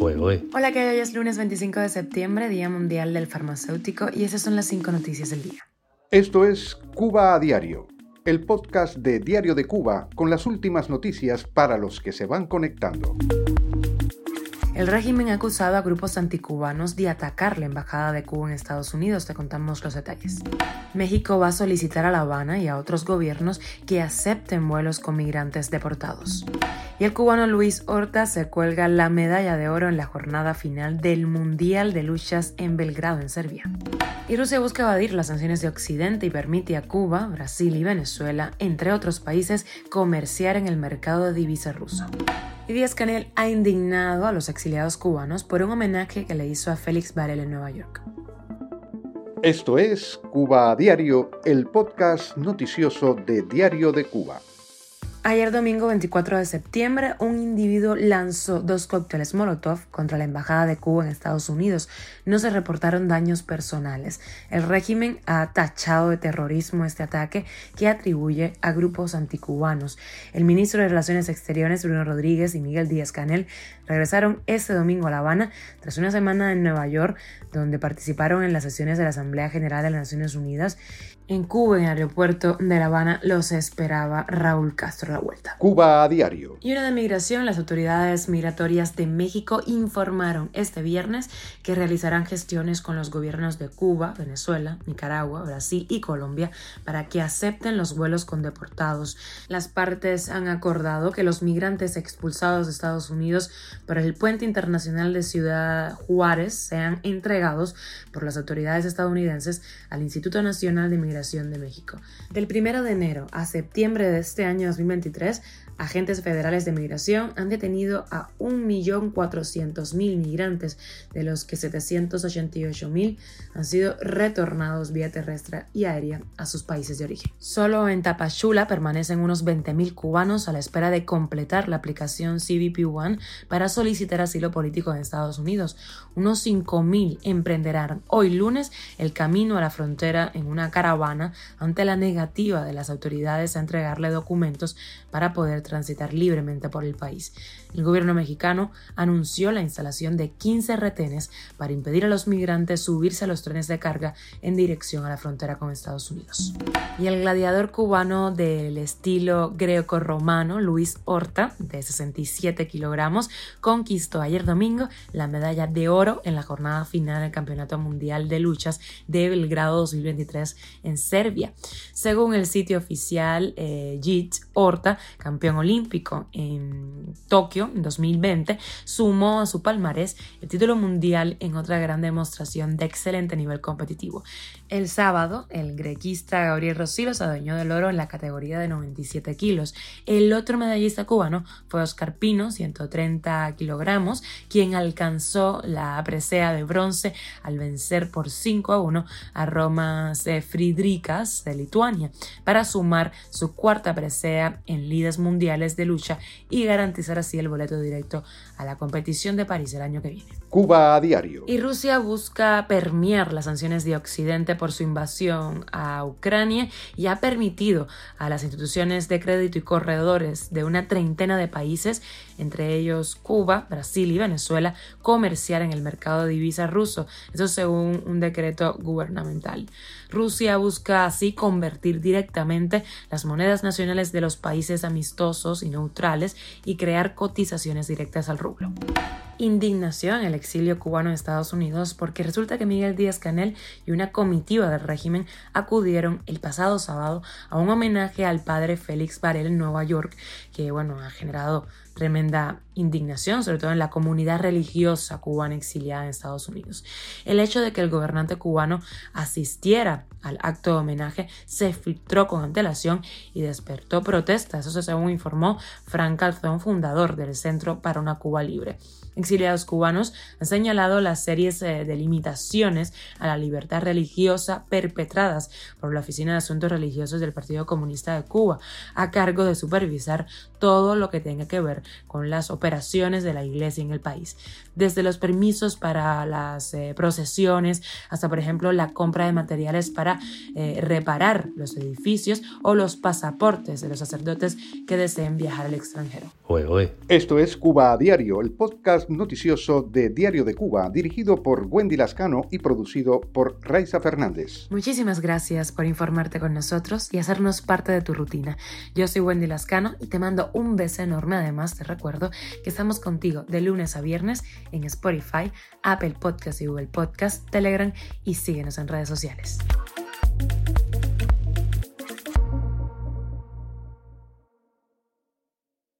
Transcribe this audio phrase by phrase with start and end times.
[0.00, 4.54] Hola, que hoy es lunes 25 de septiembre, Día Mundial del Farmacéutico, y esas son
[4.54, 5.68] las cinco noticias del día.
[6.12, 7.88] Esto es Cuba a Diario,
[8.24, 12.46] el podcast de Diario de Cuba con las últimas noticias para los que se van
[12.46, 13.16] conectando.
[14.78, 18.94] El régimen ha acusado a grupos anticubanos de atacar la embajada de Cuba en Estados
[18.94, 19.26] Unidos.
[19.26, 20.38] Te contamos los detalles.
[20.94, 25.16] México va a solicitar a La Habana y a otros gobiernos que acepten vuelos con
[25.16, 26.46] migrantes deportados.
[27.00, 31.00] Y el cubano Luis Horta se cuelga la medalla de oro en la jornada final
[31.00, 33.64] del Mundial de Luchas en Belgrado, en Serbia.
[34.28, 38.52] Y Rusia busca evadir las sanciones de Occidente y permite a Cuba, Brasil y Venezuela,
[38.60, 42.06] entre otros países, comerciar en el mercado de divisa ruso.
[42.68, 46.70] Y Díaz Canel ha indignado a los exiliados cubanos por un homenaje que le hizo
[46.70, 48.02] a Félix Varela en Nueva York.
[49.42, 54.42] Esto es Cuba a Diario, el podcast noticioso de Diario de Cuba.
[55.28, 60.78] Ayer domingo 24 de septiembre, un individuo lanzó dos cócteles Molotov contra la Embajada de
[60.78, 61.90] Cuba en Estados Unidos.
[62.24, 64.22] No se reportaron daños personales.
[64.48, 67.44] El régimen ha tachado de terrorismo este ataque
[67.76, 69.98] que atribuye a grupos anticubanos.
[70.32, 73.48] El ministro de Relaciones Exteriores, Bruno Rodríguez, y Miguel Díaz Canel
[73.86, 77.18] regresaron este domingo a La Habana tras una semana en Nueva York,
[77.52, 80.78] donde participaron en las sesiones de la Asamblea General de las Naciones Unidas.
[81.26, 85.56] En Cuba, en el aeropuerto de La Habana, los esperaba Raúl Castro vuelta.
[85.58, 86.56] Cuba a diario.
[86.60, 91.30] Y una de migración, las autoridades migratorias de México informaron este viernes
[91.62, 96.50] que realizarán gestiones con los gobiernos de Cuba, Venezuela, Nicaragua, Brasil y Colombia
[96.84, 99.16] para que acepten los vuelos con deportados.
[99.48, 103.50] Las partes han acordado que los migrantes expulsados de Estados Unidos
[103.86, 107.74] por el puente internacional de Ciudad Juárez sean entregados
[108.12, 112.00] por las autoridades estadounidenses al Instituto Nacional de Migración de México.
[112.30, 114.68] Del 1 de enero a septiembre de este año
[115.00, 115.42] 2021,
[115.78, 120.76] agentes federales de migración han detenido a 1.400.000 migrantes,
[121.12, 123.16] de los que 788.000
[123.54, 127.32] han sido retornados vía terrestre y aérea a sus países de origen.
[127.38, 132.84] Solo en Tapachula permanecen unos 20.000 cubanos a la espera de completar la aplicación CBP
[132.86, 133.18] One
[133.48, 135.76] para solicitar asilo político en Estados Unidos.
[136.14, 141.96] Unos 5.000 emprenderán hoy lunes el camino a la frontera en una caravana ante la
[141.96, 144.76] negativa de las autoridades a entregarle documentos
[145.10, 147.32] para poder transitar libremente por el país.
[147.74, 153.24] El gobierno mexicano anunció la instalación de 15 retenes para impedir a los migrantes subirse
[153.24, 156.54] a los trenes de carga en dirección a la frontera con Estados Unidos.
[156.98, 163.28] Y el gladiador cubano del estilo greco-romano, Luis Horta, de 67 kilogramos,
[163.60, 168.40] conquistó ayer domingo la medalla de oro en la jornada final del Campeonato Mundial de
[168.40, 171.52] Luchas de Belgrado 2023 en Serbia.
[171.92, 179.46] Según el sitio oficial eh, JIT, Horta, campeón olímpico en Tokio en 2020, sumó a
[179.46, 184.24] su palmarés el título mundial en otra gran demostración de excelente nivel competitivo.
[184.68, 189.36] El sábado, el grequista Gabriel Rosilo se adueñó del oro en la categoría de 97
[189.36, 189.74] kilos.
[190.06, 197.14] El otro medallista cubano fue Oscar Pino, 130 kilogramos, quien alcanzó la presea de bronce
[197.42, 202.10] al vencer por 5 a 1 a Romas Friedrikas de Lituania
[202.44, 206.18] para sumar su cuarta presea en lides mundiales de lucha
[206.50, 208.22] y garantizar así el boleto directo
[208.58, 210.28] a la competición de París el año que viene.
[210.50, 211.44] Cuba a diario.
[211.46, 217.16] Y Rusia busca permear las sanciones de Occidente por su invasión a Ucrania y ha
[217.16, 217.88] permitido
[218.18, 222.02] a las instituciones de crédito y corredores de una treintena de países,
[222.38, 227.06] entre ellos Cuba, Brasil y Venezuela, comerciar en el mercado de divisas ruso.
[227.32, 229.66] Eso según un decreto gubernamental.
[230.10, 236.76] Rusia busca así convertir directamente las monedas nacionales de los países amistosos y neutrales y
[236.76, 238.72] crear cotizaciones directas al rublo
[239.38, 243.56] indignación en el exilio cubano en Estados Unidos porque resulta que Miguel Díaz Canel
[243.86, 249.20] y una comitiva del régimen acudieron el pasado sábado a un homenaje al padre Félix
[249.20, 250.16] Varela en Nueva York,
[250.52, 251.66] que bueno, ha generado
[251.98, 256.84] tremenda indignación, sobre todo en la comunidad religiosa cubana exiliada en Estados Unidos.
[257.24, 258.80] El hecho de que el gobernante cubano
[259.12, 263.02] asistiera al acto de homenaje se filtró con antelación
[263.34, 268.78] y despertó protestas, eso según informó Frank Calzón, fundador del Centro para una Cuba Libre.
[269.28, 275.92] Exiliados cubanos han señalado las series eh, de limitaciones a la libertad religiosa perpetradas por
[275.92, 278.58] la Oficina de Asuntos Religiosos del Partido Comunista de Cuba,
[278.94, 280.26] a cargo de supervisar
[280.58, 284.36] todo lo que tenga que ver con las operaciones de la iglesia en el país,
[284.74, 290.20] desde los permisos para las eh, procesiones hasta, por ejemplo, la compra de materiales para
[290.54, 294.56] eh, reparar los edificios o los pasaportes de los sacerdotes
[294.86, 296.32] que deseen viajar al extranjero.
[297.08, 301.96] Esto es Cuba a Diario, el podcast noticioso de Diario de Cuba, dirigido por Wendy
[301.96, 304.66] Lascano y producido por Raiza Fernández.
[304.70, 308.56] Muchísimas gracias por informarte con nosotros y hacernos parte de tu rutina.
[308.94, 310.18] Yo soy Wendy Lascano y te
[310.52, 311.36] un beso enorme.
[311.36, 312.30] Además, te recuerdo
[312.62, 314.42] que estamos contigo de lunes a viernes
[314.72, 315.52] en Spotify,
[315.82, 317.92] Apple Podcast y Google Podcast, Telegram
[318.24, 319.58] y síguenos en redes sociales.